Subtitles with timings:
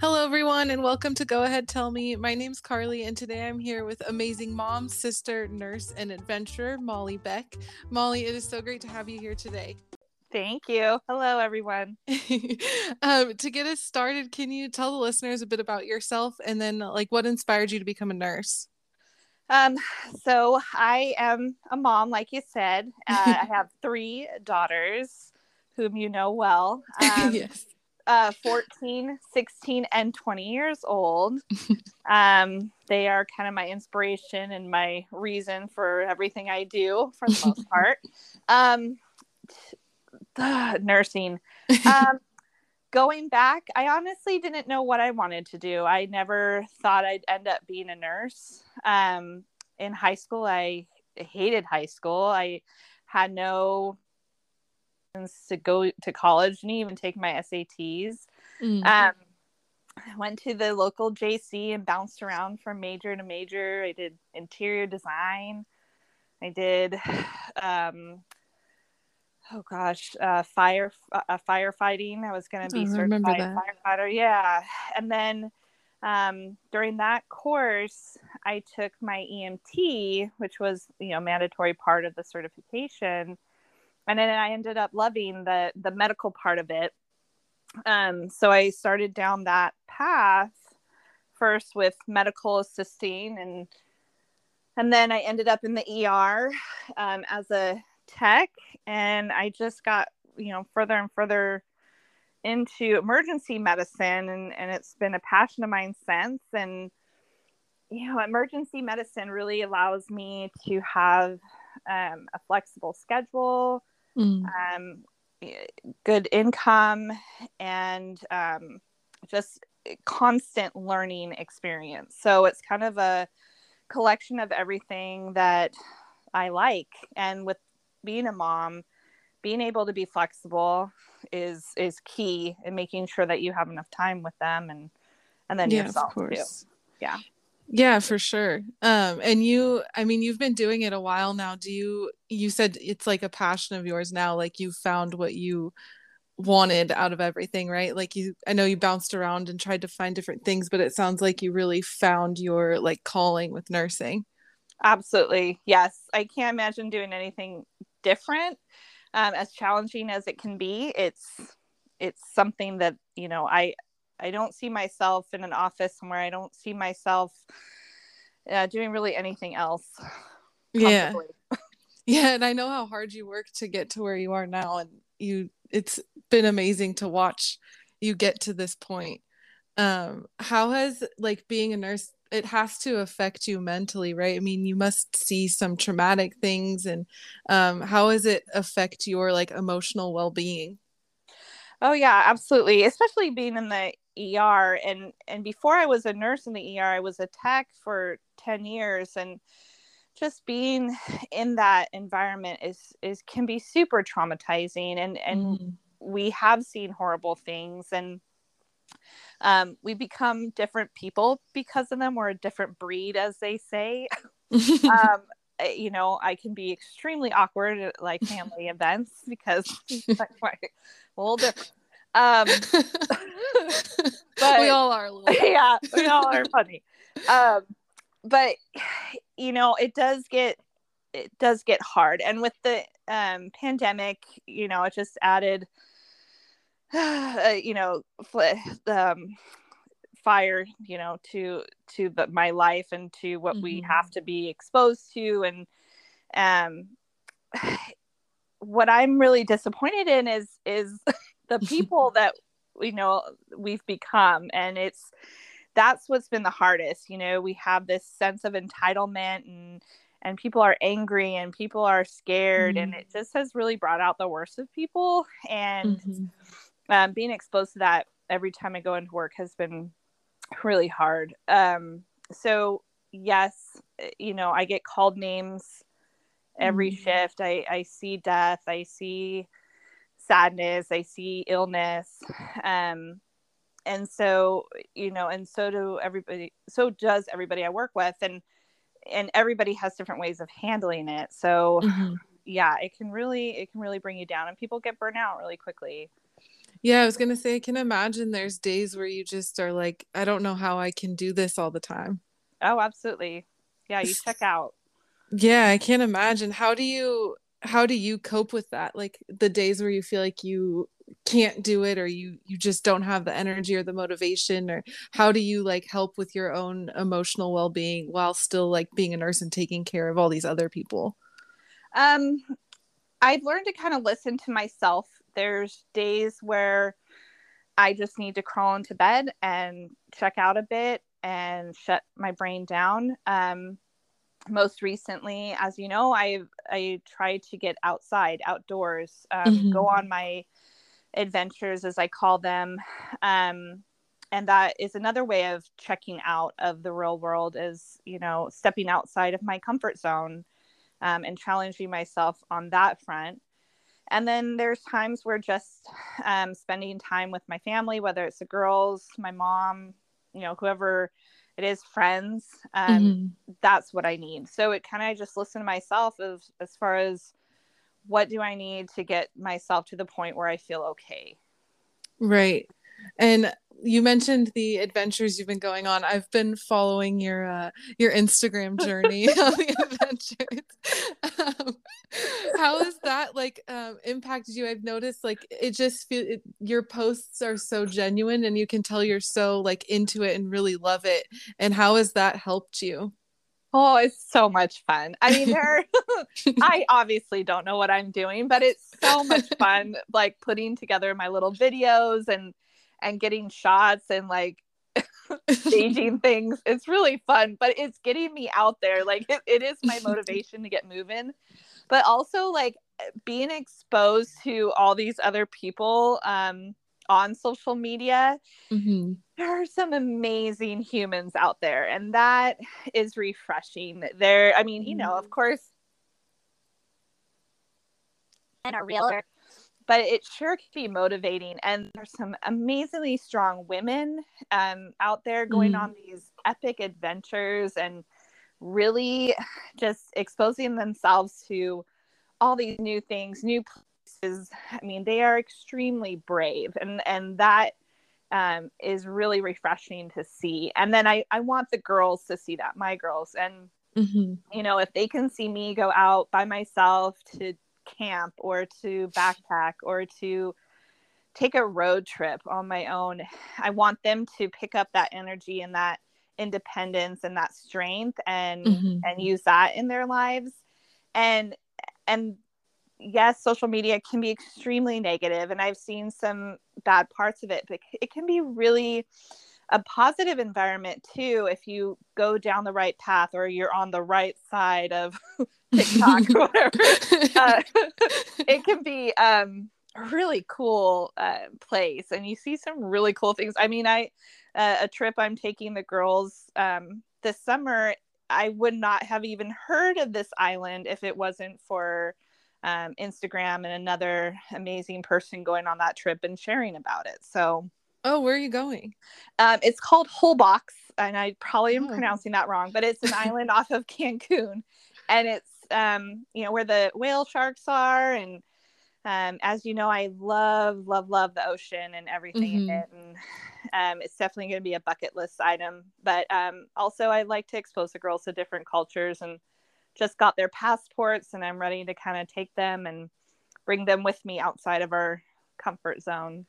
[0.00, 2.16] Hello, everyone, and welcome to Go Ahead Tell Me.
[2.16, 7.16] My name's Carly, and today I'm here with amazing mom, sister, nurse, and adventurer, Molly
[7.16, 7.56] Beeck.
[7.90, 9.76] Molly, it is so great to have you here today.
[10.32, 10.98] Thank you.
[11.08, 11.96] Hello, everyone.
[13.02, 16.60] um, to get us started, can you tell the listeners a bit about yourself and
[16.60, 18.66] then, like, what inspired you to become a nurse?
[19.48, 19.76] Um,
[20.24, 22.92] so I am a mom, like you said.
[23.06, 25.32] Uh, I have three daughters
[25.76, 26.82] whom you know well.
[27.00, 27.66] Um, yes
[28.06, 31.40] uh, 14, 16, and 20 years old.
[32.08, 37.28] um, they are kind of my inspiration and my reason for everything I do for
[37.28, 37.98] the most part.
[38.46, 38.98] Um,
[40.34, 41.40] the nursing.
[41.86, 42.20] Um,
[42.90, 45.84] going back, I honestly didn't know what I wanted to do.
[45.84, 48.62] I never thought I'd end up being a nurse.
[48.84, 49.44] Um,
[49.78, 52.24] in high school, I hated high school.
[52.24, 52.60] I
[53.06, 53.96] had no
[55.48, 58.26] to go to college and even take my SATs.
[58.62, 58.84] Mm-hmm.
[58.84, 59.12] Um,
[59.96, 63.84] I went to the local JC and bounced around from major to major.
[63.84, 65.64] I did interior design.
[66.42, 66.94] I did,
[67.62, 68.20] um,
[69.52, 72.24] oh gosh, uh, fire uh, firefighting.
[72.24, 74.12] I was going to be certified firefighter.
[74.12, 74.62] Yeah,
[74.96, 75.52] and then
[76.02, 82.16] um, during that course, I took my EMT, which was you know mandatory part of
[82.16, 83.38] the certification
[84.06, 86.92] and then I ended up loving the the medical part of it.
[87.86, 90.52] Um, so I started down that path
[91.38, 93.68] first with medical assisting, and
[94.76, 96.50] and then I ended up in the ER
[96.96, 98.50] um, as a tech,
[98.86, 101.62] and I just got you know further and further
[102.42, 106.90] into emergency medicine, and and it's been a passion of mine since, and
[107.90, 111.38] you know emergency medicine really allows me to have
[111.90, 113.82] um, a flexible schedule
[114.16, 114.44] mm.
[114.70, 115.04] um,
[116.04, 117.12] good income,
[117.60, 118.80] and um,
[119.30, 119.64] just
[120.04, 122.16] constant learning experience.
[122.18, 123.28] So it's kind of a
[123.88, 125.72] collection of everything that
[126.32, 126.88] I like.
[127.16, 127.58] And with
[128.02, 128.82] being a mom,
[129.42, 130.90] being able to be flexible
[131.32, 134.90] is is key in making sure that you have enough time with them and
[135.48, 136.44] and then yeah, yourself too.
[137.00, 137.18] Yeah.
[137.68, 138.60] Yeah, for sure.
[138.82, 141.56] Um, and you, I mean, you've been doing it a while now.
[141.56, 145.34] Do you, you said it's like a passion of yours now, like you found what
[145.34, 145.72] you
[146.36, 147.96] wanted out of everything, right?
[147.96, 150.94] Like you, I know you bounced around and tried to find different things, but it
[150.94, 154.24] sounds like you really found your like calling with nursing.
[154.82, 155.60] Absolutely.
[155.64, 155.98] Yes.
[156.12, 157.64] I can't imagine doing anything
[158.02, 158.58] different.
[159.14, 161.24] Um, as challenging as it can be, it's,
[162.00, 163.74] it's something that, you know, I,
[164.24, 166.20] I don't see myself in an office somewhere.
[166.20, 167.30] I don't see myself
[168.50, 169.86] uh, doing really anything else.
[170.72, 171.12] Yeah.
[172.06, 172.34] yeah.
[172.34, 174.78] And I know how hard you work to get to where you are now.
[174.78, 177.58] And you, it's been amazing to watch
[178.00, 179.20] you get to this point.
[179.76, 184.36] Um, how has like being a nurse, it has to affect you mentally, right?
[184.36, 187.04] I mean, you must see some traumatic things and
[187.50, 190.78] um, how does it affect your like emotional well-being?
[191.82, 192.84] Oh yeah, absolutely.
[192.84, 196.84] Especially being in the ER and and before I was a nurse in the ER
[196.84, 199.40] I was a tech for 10 years and
[200.16, 200.96] just being
[201.32, 205.72] in that environment is is can be super traumatizing and and mm.
[205.98, 208.20] we have seen horrible things and
[209.40, 212.14] um, we become different people because of them.
[212.14, 214.08] We're a different breed as they say.
[214.52, 215.22] Um,
[215.76, 219.64] you know i can be extremely awkward at like family events because
[220.08, 221.72] like, a little different
[222.14, 222.46] um,
[224.38, 225.10] but we all are.
[225.42, 226.82] yeah, we all are funny.
[227.28, 227.62] Um,
[228.22, 228.56] but
[229.36, 230.58] you know, it does get
[231.12, 235.66] it does get hard, and with the um, pandemic, you know, it just added,
[236.94, 238.02] uh, you know,
[238.86, 239.36] um,
[240.22, 241.62] fire, you know, to
[241.96, 243.64] to the, my life and to what mm-hmm.
[243.64, 245.66] we have to be exposed to, and
[246.36, 246.88] um,
[248.60, 251.00] what I'm really disappointed in is is
[251.48, 252.34] the people that
[252.80, 253.22] you know
[253.56, 255.12] we've become and it's
[255.74, 259.82] that's what's been the hardest you know we have this sense of entitlement and
[260.22, 262.84] and people are angry and people are scared mm-hmm.
[262.84, 266.24] and it just has really brought out the worst of people and mm-hmm.
[266.88, 269.90] um, being exposed to that every time i go into work has been
[270.62, 272.02] really hard um,
[272.32, 272.82] so
[273.12, 273.80] yes
[274.18, 275.82] you know i get called names
[276.58, 277.02] every mm-hmm.
[277.02, 279.46] shift i i see death i see
[280.26, 282.18] sadness i see illness
[282.64, 283.20] um
[283.86, 288.42] and so you know and so do everybody so does everybody i work with and
[289.10, 292.14] and everybody has different ways of handling it so mm-hmm.
[292.44, 295.38] yeah it can really it can really bring you down and people get burnt out
[295.38, 296.10] really quickly
[296.82, 299.72] Yeah, I was going to say, I can imagine there's days where you just are
[299.72, 302.20] like, I don't know how I can do this all the time.
[302.60, 303.46] Oh, absolutely.
[303.88, 304.74] Yeah, you check out.
[305.36, 306.52] Yeah, I can't imagine.
[306.52, 308.94] How do you how do you cope with that?
[308.94, 310.88] Like the days where you feel like you
[311.26, 314.82] can't do it or you you just don't have the energy or the motivation or
[315.12, 319.16] how do you like help with your own emotional well-being while still like being a
[319.16, 321.16] nurse and taking care of all these other people?
[321.94, 322.38] Um
[323.20, 325.06] I've learned to kind of listen to myself.
[325.34, 326.94] There's days where
[327.76, 332.32] I just need to crawl into bed and check out a bit and shut my
[332.32, 333.16] brain down.
[333.26, 333.78] Um,
[334.48, 339.70] most recently, as you know, I I try to get outside, outdoors, um, mm-hmm.
[339.72, 340.44] go on my
[341.14, 342.78] adventures, as I call them,
[343.22, 343.82] um,
[344.32, 347.56] and that is another way of checking out of the real world.
[347.58, 350.44] Is you know stepping outside of my comfort zone
[351.00, 353.40] um, and challenging myself on that front.
[354.10, 355.88] And then there's times where just
[356.24, 359.94] um, spending time with my family, whether it's the girls, my mom,
[360.34, 361.10] you know, whoever
[361.56, 363.52] it is friends um, mm-hmm.
[363.60, 364.48] that's what i need.
[364.48, 367.32] So it kind of just listen to myself as as far as
[368.06, 371.36] what do i need to get myself to the point where i feel okay.
[372.20, 372.68] Right
[373.18, 373.52] and
[373.84, 376.04] you mentioned the adventures you've been going on.
[376.04, 381.58] I've been following your uh, your Instagram journey on the adventures.
[381.58, 381.76] Um,
[382.56, 384.66] how has that like um, impacted you?
[384.66, 388.82] I've noticed like it just feel it, your posts are so genuine, and you can
[388.82, 391.26] tell you're so like into it and really love it.
[391.58, 393.12] And how has that helped you?
[393.76, 395.16] Oh, it's so much fun.
[395.20, 395.84] I mean, there
[396.62, 401.14] I obviously don't know what I'm doing, but it's so much fun like putting together
[401.14, 402.54] my little videos and
[403.04, 404.58] and getting shots and like
[405.50, 406.60] staging things.
[406.66, 409.04] It's really fun, but it's getting me out there.
[409.04, 411.32] Like it, it is my motivation to get moving.
[411.88, 412.76] But also like
[413.24, 416.74] being exposed to all these other people um,
[417.08, 418.38] on social media.
[418.70, 419.12] Mm-hmm.
[419.36, 422.58] There are some amazing humans out there, and that
[422.94, 424.04] is refreshing.
[424.16, 425.30] There, I mean, you know, of mm-hmm.
[425.30, 425.60] course,
[428.64, 429.24] and a realtor
[429.86, 431.58] but it sure can be motivating.
[431.62, 434.20] And there's some amazingly strong women
[434.50, 435.82] um, out there going mm.
[435.82, 438.04] on these epic adventures and
[438.60, 439.34] really
[439.76, 441.84] just exposing themselves to
[442.40, 443.62] all these new things, new
[444.22, 444.50] places.
[444.70, 447.72] I mean, they are extremely brave, and and that
[448.32, 450.72] um, is really refreshing to see.
[450.76, 454.34] And then I I want the girls to see that, my girls, and mm-hmm.
[454.56, 457.54] you know, if they can see me go out by myself to
[457.98, 460.54] camp or to backpack or to
[461.34, 463.22] take a road trip on my own.
[463.58, 465.98] I want them to pick up that energy and that
[466.38, 468.98] independence and that strength and mm-hmm.
[469.04, 470.52] and use that in their lives.
[471.14, 471.56] And
[472.06, 472.36] and
[472.98, 477.64] yes, social media can be extremely negative and I've seen some bad parts of it,
[477.68, 479.06] but it can be really
[479.70, 484.02] a positive environment too if you go down the right path or you're on the
[484.02, 485.18] right side of
[485.76, 486.70] TikTok or whatever.
[487.36, 487.62] Uh,
[488.46, 493.32] it can be um, a really cool uh, place, and you see some really cool
[493.34, 493.54] things.
[493.58, 494.10] I mean, I
[494.54, 497.94] uh, a trip I'm taking the girls um, this summer.
[498.30, 502.14] I would not have even heard of this island if it wasn't for
[502.62, 507.18] um, Instagram and another amazing person going on that trip and sharing about it.
[507.20, 507.68] So
[508.04, 508.94] Oh, where are you going?
[509.38, 510.60] Um, it's called Holbox,
[510.98, 511.88] and I probably am oh.
[511.88, 514.62] pronouncing that wrong, but it's an island off of Cancun,
[515.08, 518.42] and it's um, you know where the whale sharks are, and
[519.04, 522.70] um, as you know, I love, love, love the ocean and everything mm-hmm.
[522.70, 523.16] in it, and
[523.72, 525.84] um, it's definitely going to be a bucket list item.
[526.02, 529.38] But um, also, I like to expose the girls to different cultures, and
[529.96, 533.10] just got their passports, and I'm ready to kind of take them and
[533.66, 535.22] bring them with me outside of our
[535.58, 536.46] comfort zone.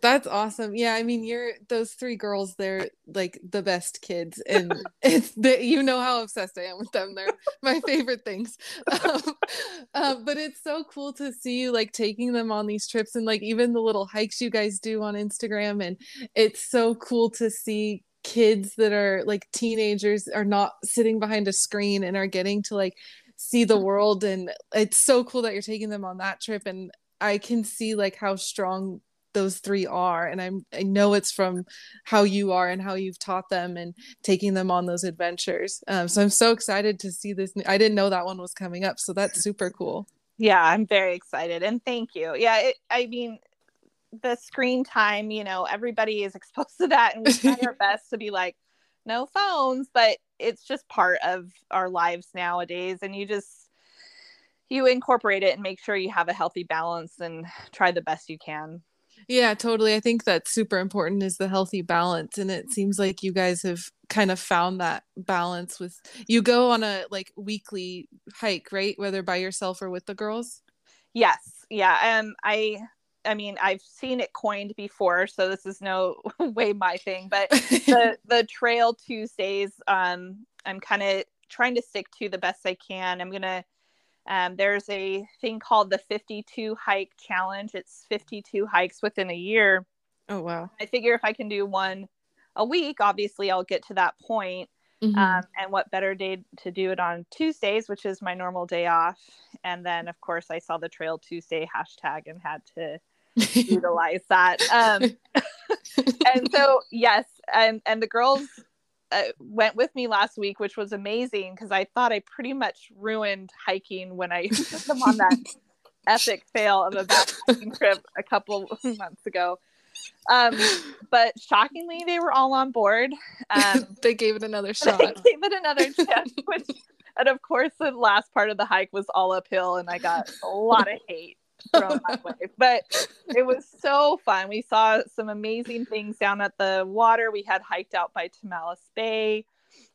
[0.00, 0.76] That's awesome.
[0.76, 2.54] Yeah, I mean, you're those three girls.
[2.54, 6.92] They're like the best kids, and it's the, you know how obsessed I am with
[6.92, 7.14] them.
[7.14, 8.56] They're my favorite things.
[9.04, 9.22] Um,
[9.94, 13.24] uh, but it's so cool to see you like taking them on these trips and
[13.24, 15.96] like even the little hikes you guys do on Instagram, and
[16.34, 21.52] it's so cool to see kids that are like teenagers are not sitting behind a
[21.52, 22.94] screen and are getting to like
[23.36, 26.90] see the world and it's so cool that you're taking them on that trip and
[27.20, 29.00] I can see like how strong
[29.38, 31.64] those three are and i'm i know it's from
[32.04, 35.80] how you are and how you've taught them and taking them on those adventures.
[35.86, 38.84] Um, so i'm so excited to see this i didn't know that one was coming
[38.84, 40.08] up so that's super cool.
[40.38, 42.34] Yeah i'm very excited and thank you.
[42.36, 43.38] Yeah it, i mean
[44.22, 48.10] the screen time you know everybody is exposed to that and we try our best
[48.10, 48.56] to be like
[49.06, 53.68] no phones but it's just part of our lives nowadays and you just
[54.68, 58.28] you incorporate it and make sure you have a healthy balance and try the best
[58.28, 58.82] you can
[59.28, 59.94] Yeah, totally.
[59.94, 62.38] I think that's super important is the healthy balance.
[62.38, 66.70] And it seems like you guys have kind of found that balance with you go
[66.70, 68.98] on a like weekly hike, right?
[68.98, 70.62] Whether by yourself or with the girls?
[71.14, 71.64] Yes.
[71.70, 72.18] Yeah.
[72.20, 72.78] Um I
[73.24, 77.50] I mean, I've seen it coined before, so this is no way my thing, but
[77.90, 82.74] the the trail Tuesdays, um, I'm kind of trying to stick to the best I
[82.74, 83.20] can.
[83.20, 83.64] I'm gonna
[84.28, 87.70] um, there's a thing called the 52 hike challenge.
[87.74, 89.86] It's 52 hikes within a year.
[90.28, 90.70] Oh, wow.
[90.78, 92.08] I figure if I can do one
[92.54, 94.68] a week, obviously I'll get to that point.
[95.02, 95.18] Mm-hmm.
[95.18, 98.86] Um, and what better day to do it on Tuesdays, which is my normal day
[98.86, 99.18] off.
[99.64, 102.98] And then, of course, I saw the Trail Tuesday hashtag and had to
[103.54, 104.60] utilize that.
[104.70, 105.16] Um,
[106.34, 108.46] and so, yes, and and the girls
[109.10, 112.90] uh, went with me last week, which was amazing because I thought I pretty much
[112.96, 115.38] ruined hiking when I took them on that
[116.06, 119.58] epic fail of a backpacking trip a couple months ago.
[120.30, 120.56] Um,
[121.10, 123.10] but shockingly, they were all on board.
[123.50, 124.98] Um, they gave it another shot.
[124.98, 126.68] They gave it another chance, which,
[127.18, 130.30] and of course, the last part of the hike was all uphill, and I got
[130.44, 131.36] a lot of hate
[131.74, 132.48] thrown my way.
[132.58, 134.48] But it was so fun.
[134.48, 137.30] We saw some amazing things down at the water.
[137.30, 139.44] We had hiked out by Tomales Bay.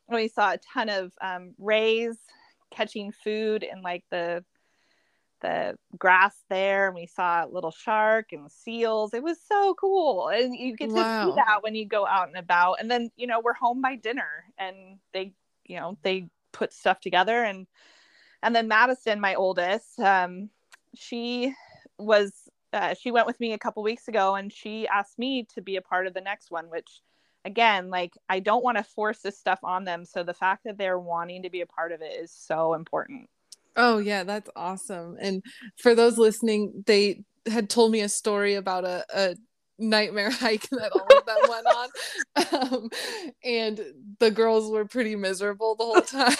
[0.08, 2.16] We saw a ton of um, rays
[2.70, 4.44] catching food in like the
[5.44, 10.28] the grass there and we saw a little shark and seals it was so cool
[10.28, 11.28] and you get to wow.
[11.28, 13.94] see that when you go out and about and then you know we're home by
[13.94, 15.34] dinner and they
[15.66, 17.66] you know they put stuff together and
[18.42, 20.48] and then madison my oldest um
[20.96, 21.54] she
[21.98, 22.32] was
[22.72, 25.76] uh, she went with me a couple weeks ago and she asked me to be
[25.76, 27.02] a part of the next one which
[27.44, 30.76] again like i don't want to force this stuff on them so the fact that
[30.76, 33.28] they're wanting to be a part of it is so important
[33.76, 35.16] Oh yeah, that's awesome.
[35.20, 35.42] And
[35.76, 39.36] for those listening, they had told me a story about a, a
[39.78, 41.88] nightmare hike that all of them went on.
[42.72, 42.88] Um,
[43.44, 43.80] and
[44.20, 46.36] the girls were pretty miserable the whole time.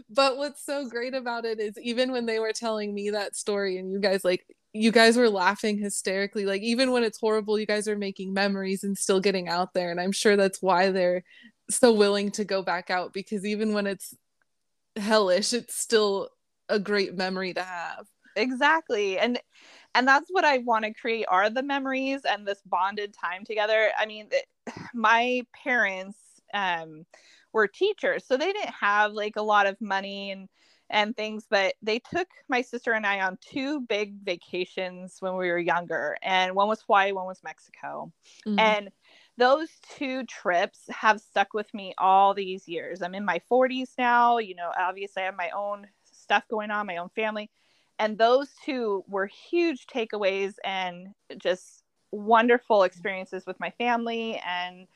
[0.10, 3.78] but what's so great about it is even when they were telling me that story
[3.78, 7.66] and you guys like you guys were laughing hysterically like even when it's horrible you
[7.66, 11.24] guys are making memories and still getting out there and I'm sure that's why they're
[11.70, 14.14] so willing to go back out because even when it's
[14.96, 16.28] hellish it's still
[16.68, 19.40] a great memory to have exactly and
[19.98, 23.90] and that's what i want to create are the memories and this bonded time together
[23.98, 24.28] i mean
[24.94, 26.16] my parents
[26.54, 27.04] um
[27.52, 30.48] were teachers so they didn't have like a lot of money and
[30.90, 35.48] and things but they took my sister and i on two big vacations when we
[35.48, 38.10] were younger and one was hawaii one was mexico
[38.46, 38.58] mm-hmm.
[38.58, 38.90] and
[39.36, 44.38] those two trips have stuck with me all these years i'm in my 40s now
[44.38, 45.86] you know obviously i have my own
[46.28, 47.50] stuff going on, my own family.
[47.98, 54.86] And those two were huge takeaways and just wonderful experiences with my family and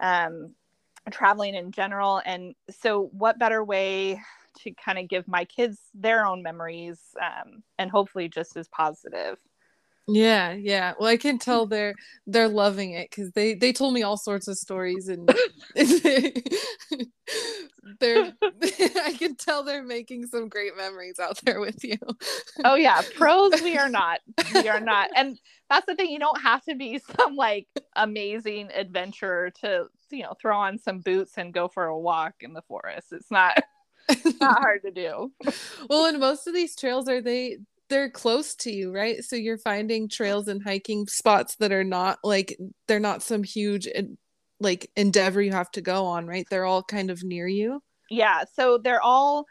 [0.00, 0.54] um,
[1.10, 2.22] traveling in general.
[2.24, 4.20] And so, what better way
[4.58, 9.38] to kind of give my kids their own memories um, and hopefully just as positive?
[10.08, 10.94] Yeah, yeah.
[10.98, 11.40] Well, I can mm.
[11.40, 11.94] tell they're
[12.26, 15.28] they're loving it because they they told me all sorts of stories and
[18.00, 21.96] they're I can tell they're making some great memories out there with you.
[22.64, 24.18] oh yeah, pros we are not.
[24.54, 25.10] We are not.
[25.14, 25.38] And
[25.70, 30.34] that's the thing, you don't have to be some like amazing adventurer to, you know,
[30.40, 33.12] throw on some boots and go for a walk in the forest.
[33.12, 33.62] It's not
[34.08, 35.32] it's not hard to do.
[35.88, 37.58] well, and most of these trails are they
[37.92, 39.22] they're close to you, right?
[39.22, 42.56] So you're finding trails and hiking spots that are not like
[42.88, 43.86] they're not some huge
[44.60, 46.46] like endeavor you have to go on, right?
[46.48, 47.82] They're all kind of near you.
[48.08, 49.44] Yeah, so they're all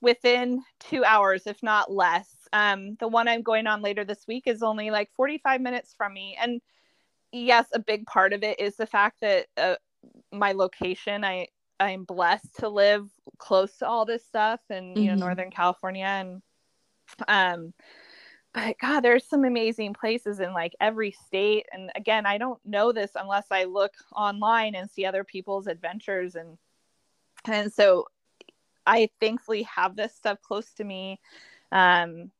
[0.00, 2.28] within 2 hours if not less.
[2.52, 6.14] Um the one I'm going on later this week is only like 45 minutes from
[6.14, 6.60] me and
[7.32, 9.74] yes, a big part of it is the fact that uh,
[10.30, 11.48] my location I
[11.80, 15.20] I'm blessed to live close to all this stuff in you know mm-hmm.
[15.20, 16.40] Northern California and
[17.28, 17.72] um,
[18.52, 21.66] but God, there's some amazing places in like every state.
[21.72, 26.34] And again, I don't know this unless I look online and see other people's adventures.
[26.34, 26.58] And
[27.44, 28.06] and so
[28.86, 31.20] I thankfully have this stuff close to me.
[31.70, 32.30] Um,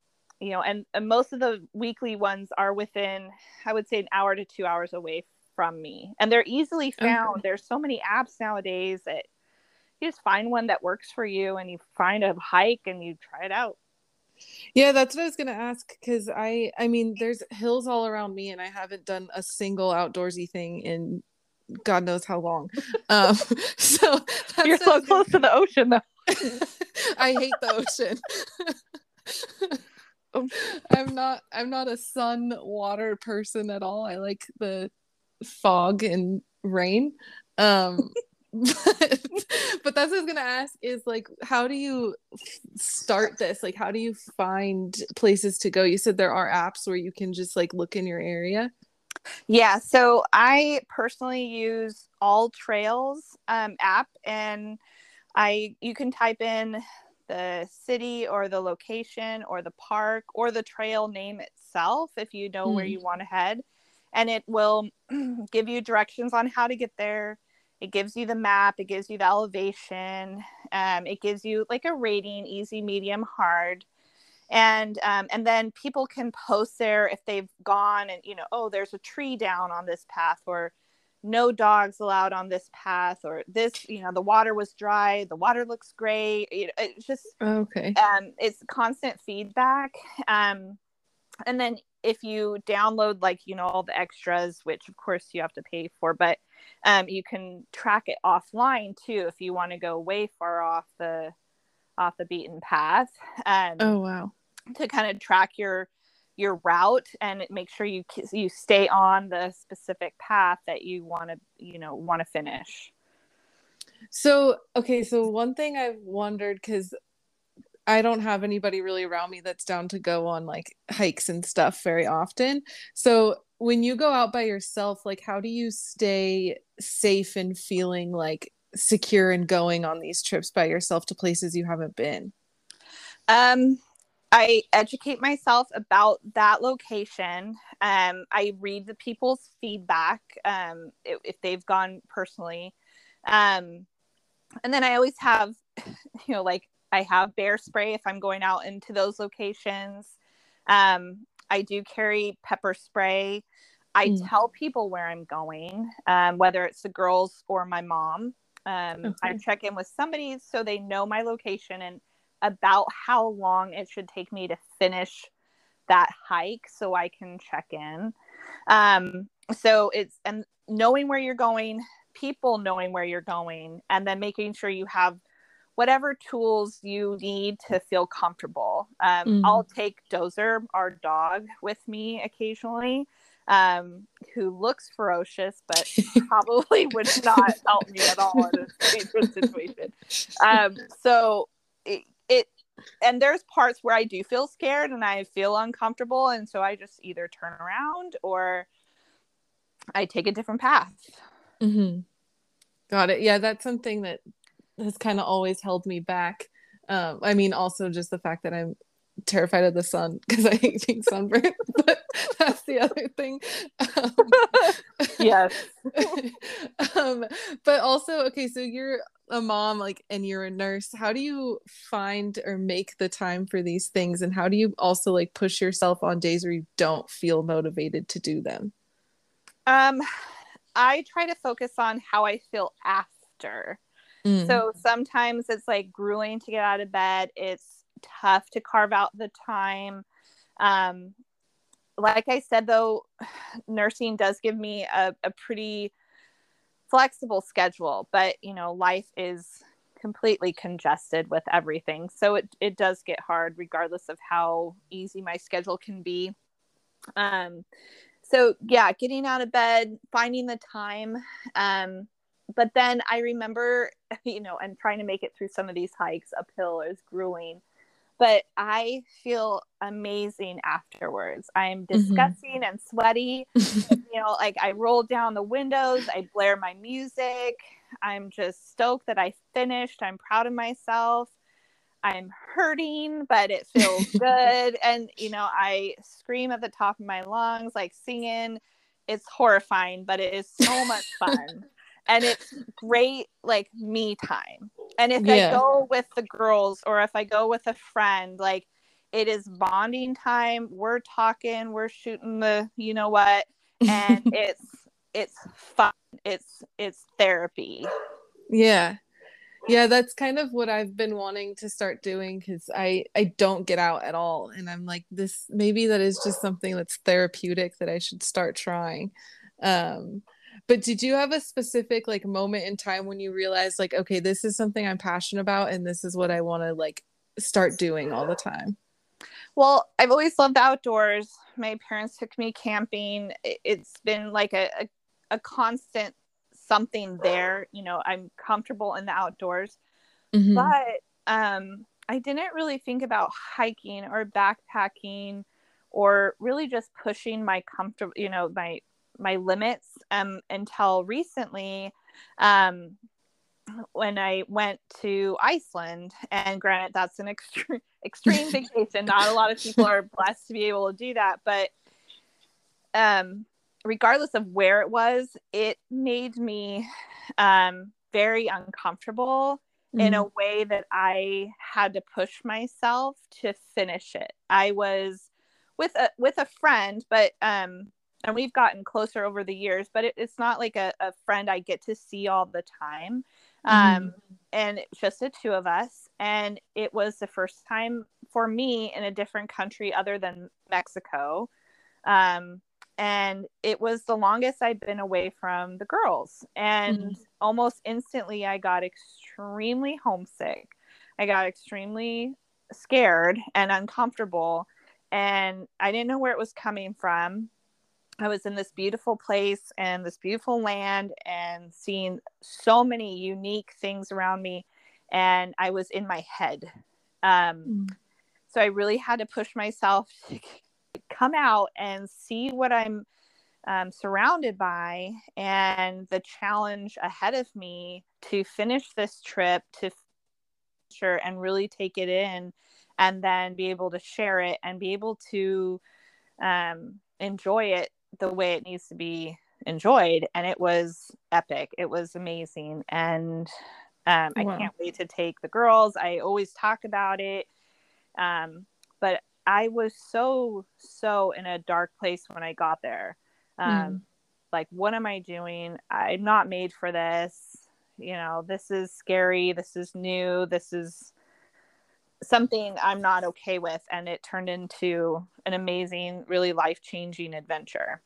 [0.40, 3.30] you know, and, and most of the weekly ones are within,
[3.66, 5.24] I would say, an hour to two hours away
[5.54, 6.14] from me.
[6.18, 7.36] And they're easily found.
[7.36, 7.40] Okay.
[7.44, 9.26] There's so many apps nowadays that
[10.00, 13.16] you just find one that works for you and you find a hike and you
[13.20, 13.76] try it out.
[14.74, 18.34] Yeah, that's what I was gonna ask because I I mean there's hills all around
[18.34, 21.22] me and I haven't done a single outdoorsy thing in
[21.84, 22.70] God knows how long.
[23.08, 23.34] Um,
[23.76, 24.20] so
[24.64, 26.00] you're so close to the ocean though.
[27.18, 28.20] I hate the ocean.
[30.90, 34.04] I'm not I'm not a sun water person at all.
[34.04, 34.90] I like the
[35.44, 37.14] fog and rain.
[37.58, 38.12] Um
[38.62, 39.26] but,
[39.84, 42.14] but that's what I was gonna ask is like how do you
[42.76, 43.62] start this?
[43.62, 45.84] Like how do you find places to go?
[45.84, 48.72] You said there are apps where you can just like look in your area.
[49.46, 54.78] Yeah, so I personally use AllTrails um, app, and
[55.34, 56.82] I you can type in
[57.28, 62.50] the city or the location or the park or the trail name itself if you
[62.50, 62.74] know mm.
[62.74, 62.90] where hmm.
[62.92, 63.60] you want to head,
[64.12, 64.88] and it will
[65.52, 67.38] give you directions on how to get there.
[67.80, 71.84] It gives you the map, it gives you the elevation, um, it gives you like
[71.84, 73.84] a rating: easy, medium, hard.
[74.50, 78.68] And um, and then people can post there if they've gone and you know oh
[78.68, 80.72] there's a tree down on this path or
[81.22, 85.36] no dogs allowed on this path or this you know the water was dry the
[85.36, 87.94] water looks great it's just okay.
[87.94, 89.94] um it's constant feedback.
[90.26, 90.78] Um
[91.46, 95.42] and then if you download like you know all the extras which of course you
[95.42, 96.38] have to pay for but
[96.84, 100.86] um you can track it offline too if you want to go way far off
[100.98, 101.30] the
[101.98, 103.10] off the beaten path
[103.46, 104.32] um oh wow.
[104.74, 105.88] to kind of track your
[106.40, 108.02] your route and make sure you
[108.32, 112.92] you stay on the specific path that you want to you know want to finish.
[114.08, 116.94] So okay so one thing i've wondered because
[117.86, 121.44] i don't have anybody really around me that's down to go on like hikes and
[121.44, 122.62] stuff very often.
[122.94, 128.10] So when you go out by yourself like how do you stay safe and feeling
[128.10, 132.32] like secure and going on these trips by yourself to places you haven't been
[133.28, 133.78] um
[134.32, 137.56] I educate myself about that location.
[137.80, 142.72] Um, I read the people's feedback um, if, they've gone personally.
[143.26, 143.86] Um,
[144.62, 145.54] and then I always have,
[146.26, 150.06] you know, like I have bear spray if I'm going out into those locations.
[150.68, 153.42] Um, I do carry pepper spray.
[153.94, 154.28] I mm.
[154.28, 158.34] tell people where I'm going, um, whether it's the girls or my mom.
[158.66, 159.14] Um, okay.
[159.22, 162.00] I check in with somebody so they know my location and
[162.42, 165.24] about how long it should take me to finish
[165.88, 168.12] that hike so I can check in.
[168.68, 171.82] Um, so it's and knowing where you're going,
[172.14, 175.18] people knowing where you're going, and then making sure you have
[175.80, 178.86] whatever tools you need to feel comfortable.
[179.02, 179.46] Um, mm-hmm.
[179.46, 183.08] I'll take Dozer, our dog, with me occasionally,
[183.48, 185.90] um, who looks ferocious, but
[186.28, 189.90] probably would not help me at all in a dangerous situation.
[190.44, 191.48] Um, so
[191.86, 192.46] it, it
[193.02, 196.76] and there's parts where I do feel scared and I feel uncomfortable and so I
[196.76, 198.66] just either turn around or
[199.94, 200.92] I take a different path.
[201.62, 202.00] Mm-hmm.
[202.90, 203.22] Got it.
[203.22, 204.20] Yeah, that's something that
[204.82, 206.48] has kind of always held me back.
[206.88, 208.76] Um, I mean, also just the fact that I'm
[209.26, 211.54] terrified of the sun because I hate being sunburned.
[211.86, 211.98] but
[212.38, 213.40] that's the other thing.
[213.96, 214.14] Um,
[215.18, 215.54] yes.
[216.96, 217.24] um,
[217.64, 218.98] but also, okay, so you're
[219.30, 220.90] a mom, like, and you're a nurse.
[220.94, 224.74] How do you find or make the time for these things, and how do you
[224.78, 228.72] also like push yourself on days where you don't feel motivated to do them?
[229.66, 230.00] Um,
[230.74, 233.78] I try to focus on how I feel after.
[234.24, 234.46] Mm.
[234.46, 237.30] So sometimes it's like grueling to get out of bed.
[237.36, 240.04] It's tough to carve out the time.
[240.58, 241.14] Um,
[241.96, 243.04] like I said, though,
[243.68, 245.92] nursing does give me a, a pretty
[246.90, 249.62] flexible schedule, but you know, life is
[250.00, 252.08] completely congested with everything.
[252.14, 256.34] So it, it does get hard regardless of how easy my schedule can be.
[257.16, 257.64] Um,
[258.22, 261.16] so yeah, getting out of bed, finding the time.
[261.54, 262.08] Um,
[262.54, 263.90] but then I remember,
[264.24, 267.60] you know, and trying to make it through some of these hikes uphill is grueling
[268.20, 271.48] but I feel amazing afterwards.
[271.56, 271.96] I'm mm-hmm.
[271.96, 272.64] disgusting mm-hmm.
[272.64, 273.46] and sweaty.
[273.54, 277.56] you know, like I roll down the windows, I blare my music.
[278.02, 280.02] I'm just stoked that I finished.
[280.02, 281.30] I'm proud of myself.
[282.04, 284.76] I'm hurting, but it feels good.
[284.84, 288.60] and, you know, I scream at the top of my lungs, like singing.
[289.08, 291.64] It's horrifying, but it is so much fun.
[292.08, 294.70] And it's great, like me time.
[294.98, 295.48] And if yeah.
[295.48, 298.66] I go with the girls or if I go with a friend, like
[299.12, 300.68] it is bonding time.
[300.70, 303.46] We're talking, we're shooting the you know what,
[303.88, 304.64] and it's
[305.14, 305.92] it's fun.
[306.24, 307.86] It's it's therapy.
[308.50, 308.96] Yeah.
[309.68, 313.66] Yeah, that's kind of what I've been wanting to start doing cuz I I don't
[313.66, 317.76] get out at all and I'm like this maybe that is just something that's therapeutic
[317.78, 319.12] that I should start trying.
[319.62, 320.22] Um
[320.70, 324.20] but did you have a specific like moment in time when you realized like okay
[324.20, 327.02] this is something i'm passionate about and this is what i want to like
[327.38, 328.76] start doing all the time
[329.56, 331.30] Well, I've always loved outdoors.
[331.56, 333.32] My parents took me camping.
[333.44, 334.88] It's been like a, a,
[335.32, 336.14] a constant
[336.54, 337.66] something there.
[337.72, 339.76] You know, I'm comfortable in the outdoors.
[340.34, 340.54] Mm-hmm.
[340.54, 345.44] But um, I didn't really think about hiking or backpacking
[345.90, 348.80] or really just pushing my comfortable, you know, my
[349.20, 351.92] my limits um, until recently
[352.38, 352.96] um,
[353.92, 356.12] when I went to Iceland.
[356.30, 359.04] And granted, that's an extreme extreme vacation.
[359.04, 361.70] Not a lot of people are blessed to be able to do that, but
[362.94, 363.44] um,
[363.84, 366.88] regardless of where it was, it made me
[367.38, 369.60] um, very uncomfortable
[369.94, 370.00] mm-hmm.
[370.00, 370.34] in a mm-hmm.
[370.36, 374.32] way that I had to push myself to finish it.
[374.48, 375.30] I was
[375.78, 377.92] with a with a friend, but um,
[378.24, 381.48] and we've gotten closer over the years, but it, it's not like a, a, friend
[381.48, 383.24] I get to see all the time.
[383.64, 384.08] Um, mm-hmm.
[384.52, 386.08] and it's just the two of us.
[386.18, 391.48] And it was the first time for me in a different country other than Mexico.
[392.04, 392.60] Um,
[392.98, 396.44] and it was the longest I'd been away from the girls.
[396.54, 397.12] And mm-hmm.
[397.40, 400.68] almost instantly, I got extremely homesick.
[401.18, 402.34] I got extremely
[402.72, 404.66] scared and uncomfortable.
[405.10, 407.48] And I didn't know where it was coming from.
[408.20, 413.72] I was in this beautiful place and this beautiful land and seeing so many unique
[413.80, 414.66] things around me.
[415.12, 416.64] And I was in my head.
[417.22, 417.90] Um, mm.
[418.48, 420.40] So I really had to push myself to
[421.08, 423.06] come out and see what I'm
[423.66, 429.90] um, surrounded by and the challenge ahead of me to finish this trip to
[430.90, 432.52] sure and really take it in
[432.98, 435.80] and then be able to share it and be able to
[436.42, 441.88] um, enjoy it the way it needs to be enjoyed and it was epic it
[441.88, 443.46] was amazing and
[444.06, 444.56] um, i wow.
[444.56, 447.46] can't wait to take the girls i always talk about it
[448.18, 448.66] um,
[449.00, 453.16] but I was so so in a dark place when I got there.
[453.58, 454.00] Um, mm.
[454.52, 455.76] Like, what am I doing?
[455.90, 457.56] I'm not made for this.
[457.96, 459.52] You know, this is scary.
[459.52, 460.46] This is new.
[460.46, 461.12] This is
[462.22, 463.82] something I'm not okay with.
[463.90, 468.02] And it turned into an amazing, really life changing adventure.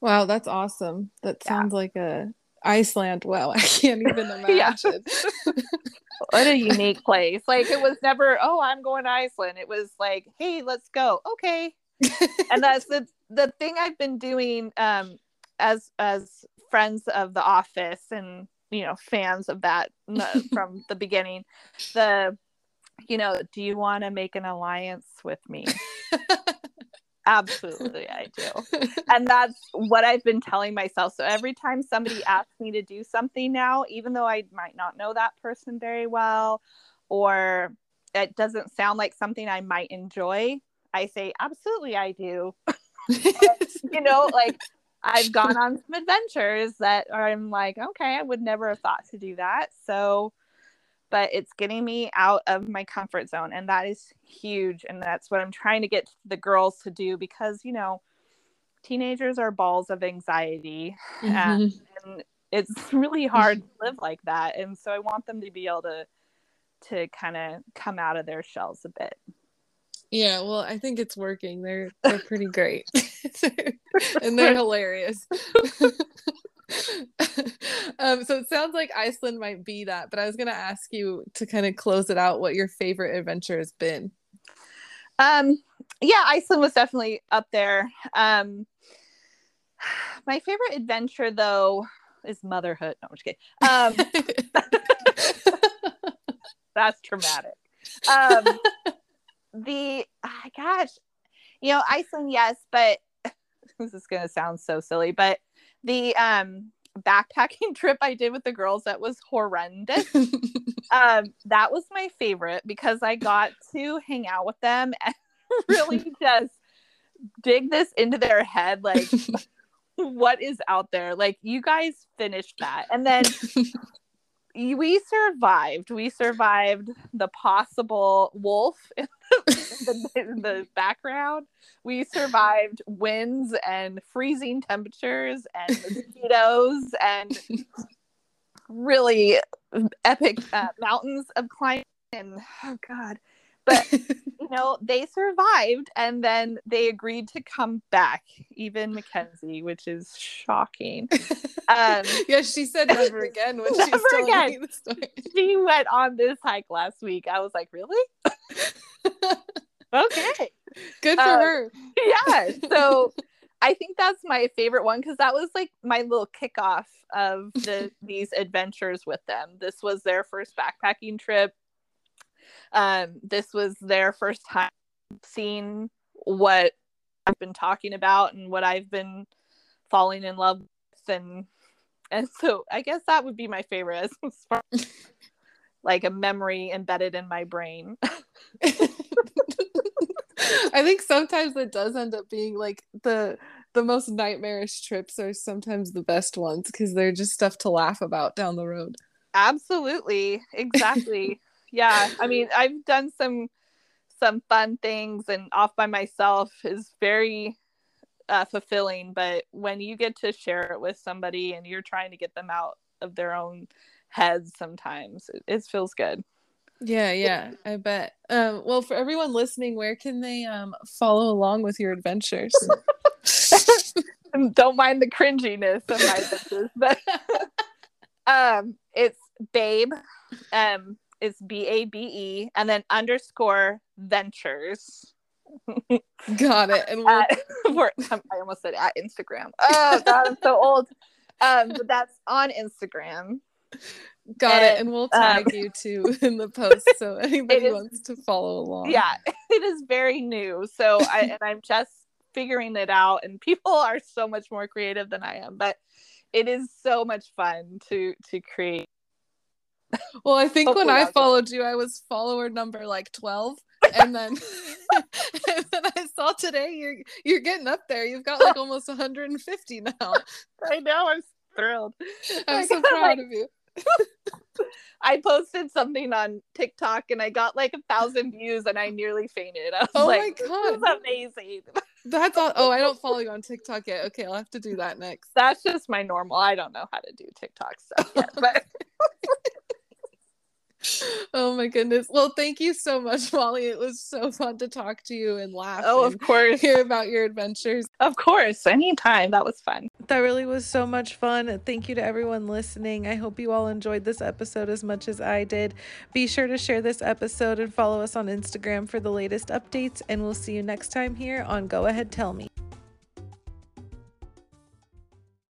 [0.00, 1.10] Wow, that's awesome.
[1.22, 1.76] That sounds yeah.
[1.76, 3.24] like a Iceland.
[3.24, 5.04] Wow, I can't even imagine.
[6.30, 7.42] what a unique place.
[7.46, 9.58] Like it was never, oh, I'm going to Iceland.
[9.58, 11.20] It was like, hey, let's go.
[11.32, 11.74] Okay.
[12.50, 15.18] and that's the the thing I've been doing um
[15.58, 19.92] as as friends of the office and you know fans of that
[20.50, 21.44] from the beginning.
[21.92, 22.38] The
[23.08, 25.66] you know, do you want to make an alliance with me?
[27.26, 28.88] Absolutely, I do.
[29.12, 31.14] And that's what I've been telling myself.
[31.14, 34.96] So every time somebody asks me to do something now, even though I might not
[34.96, 36.60] know that person very well,
[37.08, 37.72] or
[38.14, 40.60] it doesn't sound like something I might enjoy,
[40.92, 42.54] I say, Absolutely, I do.
[43.08, 44.56] you know, like
[45.02, 49.18] I've gone on some adventures that I'm like, okay, I would never have thought to
[49.18, 49.68] do that.
[49.86, 50.32] So
[51.10, 55.30] but it's getting me out of my comfort zone and that is huge and that's
[55.30, 58.00] what i'm trying to get the girls to do because you know
[58.82, 61.34] teenagers are balls of anxiety mm-hmm.
[61.34, 61.72] and,
[62.04, 65.66] and, it's really hard to live like that and so i want them to be
[65.66, 66.06] able to
[66.88, 69.14] to kind of come out of their shells a bit.
[70.10, 71.62] Yeah well i think it's working.
[71.62, 72.88] They're they're pretty great.
[74.22, 75.26] And they're hilarious
[77.98, 81.24] um, so it sounds like Iceland might be that, but I was gonna ask you
[81.34, 84.10] to kind of close it out what your favorite adventure has been.
[85.18, 85.62] Um,
[86.00, 87.90] yeah, Iceland was definitely up there.
[88.14, 88.66] Um,
[90.26, 91.86] my favorite adventure though
[92.24, 92.96] is motherhood.
[93.02, 93.38] No, I'm just kidding.
[93.62, 93.94] Um,
[96.74, 97.54] that's traumatic.
[98.10, 98.44] Um,
[99.52, 100.90] the oh, gosh,
[101.60, 102.98] you know, Iceland, yes, but
[103.78, 105.38] this is gonna sound so silly, but
[105.84, 110.06] the um backpacking trip I did with the girls that was horrendous.
[110.90, 115.14] um, that was my favorite because I got to hang out with them and
[115.68, 116.52] really just
[117.42, 119.08] dig this into their head like
[119.96, 121.14] what is out there.
[121.14, 122.86] Like you guys finished that.
[122.90, 123.24] And then
[124.60, 125.90] we survived.
[125.90, 129.06] We survived the possible wolf in
[129.46, 131.46] the, in the background.
[131.84, 137.38] We survived winds and freezing temperatures and mosquitoes and
[138.68, 139.38] really
[140.04, 141.84] epic uh, mountains of climbing.
[142.12, 143.18] And oh god,
[143.70, 149.86] but you know they survived and then they agreed to come back even mackenzie which
[149.86, 151.08] is shocking
[151.68, 154.66] um yeah she said never again when never she's again.
[155.34, 157.96] she went on this hike last week i was like really
[159.92, 160.50] okay.
[161.02, 161.70] Good for Um, her.
[162.28, 162.50] Yeah.
[162.70, 163.12] So
[163.62, 167.90] I think that's my favorite one because that was like my little kickoff of the
[168.02, 169.50] these adventures with them.
[169.60, 171.54] This was their first backpacking trip.
[172.72, 174.70] Um, this was their first time
[175.24, 176.72] seeing what
[177.26, 179.26] I've been talking about and what I've been
[179.90, 180.68] falling in love with
[181.08, 181.46] and
[182.10, 184.86] and so I guess that would be my favorite as
[185.82, 187.96] like a memory embedded in my brain.
[190.72, 193.38] I think sometimes it does end up being like the
[193.72, 198.00] the most nightmarish trips are sometimes the best ones because they're just stuff to laugh
[198.00, 198.96] about down the road.
[199.34, 200.42] Absolutely.
[200.52, 201.40] Exactly.
[201.70, 202.10] yeah.
[202.20, 203.48] I mean, I've done some
[204.18, 207.56] some fun things and off by myself is very
[208.28, 212.16] uh, fulfilling, but when you get to share it with somebody and you're trying to
[212.16, 213.66] get them out of their own
[214.08, 216.22] heads sometimes, it, it feels good.
[216.82, 218.14] Yeah, yeah, I bet.
[218.30, 222.52] Um, well, for everyone listening, where can they um, follow along with your adventures?
[224.54, 226.98] Don't mind the cringiness of my adventures, but
[228.26, 229.18] um, it's
[229.52, 229.92] Babe.
[230.52, 235.12] Um, it's B A B E, and then underscore Ventures.
[236.38, 236.84] Got it.
[236.88, 237.38] And we'll, at,
[237.74, 239.50] for, um, I almost said at Instagram.
[239.60, 240.88] Oh God, I'm so old.
[241.40, 243.40] Um, but that's on Instagram.
[244.38, 244.72] got it.
[244.72, 248.16] and, And we'll um, tag you too in the post so anybody is- wants to
[248.16, 248.90] follow along.
[248.90, 249.12] Yeah,
[249.50, 250.66] it is very new.
[250.72, 251.90] So I and I'm just
[252.32, 255.76] figuring it out, and people are so much more creative than I am, but
[256.32, 258.86] it is so much fun to to create.
[260.24, 263.10] Well, I think when Hopefully I I'll get- followed you, I was follower number like
[263.12, 263.58] twelve,
[264.00, 264.36] and then
[264.94, 268.04] and then I saw today you're you're getting up there.
[268.04, 269.92] You've got like almost 150 now.
[270.70, 271.22] I know, I'm
[271.56, 271.94] thrilled.
[272.46, 273.46] I'm Like, so proud like- of you.
[275.02, 279.28] I posted something on TikTok and I got like a thousand views and I nearly
[279.28, 279.72] fainted.
[279.72, 280.74] I was Oh my like, this God.
[280.74, 281.62] is amazing.
[282.04, 282.52] That's all.
[282.56, 284.04] Oh, I don't follow you on TikTok yet.
[284.06, 285.30] Okay, I'll have to do that next.
[285.34, 286.36] That's just my normal.
[286.36, 288.64] I don't know how to do TikTok stuff yet, but
[291.34, 292.06] Oh my goodness.
[292.10, 293.66] Well, thank you so much, Molly.
[293.66, 295.82] It was so fun to talk to you and laugh.
[295.84, 297.86] oh, and of course, hear about your adventures.
[298.00, 299.30] of course, anytime.
[299.30, 299.88] That was fun.
[300.08, 301.60] That really was so much fun.
[301.64, 303.06] Thank you to everyone listening.
[303.06, 305.74] I hope you all enjoyed this episode as much as I did.
[306.12, 310.02] Be sure to share this episode and follow us on Instagram for the latest updates,
[310.08, 312.49] and we'll see you next time here on Go Ahead Tell Me.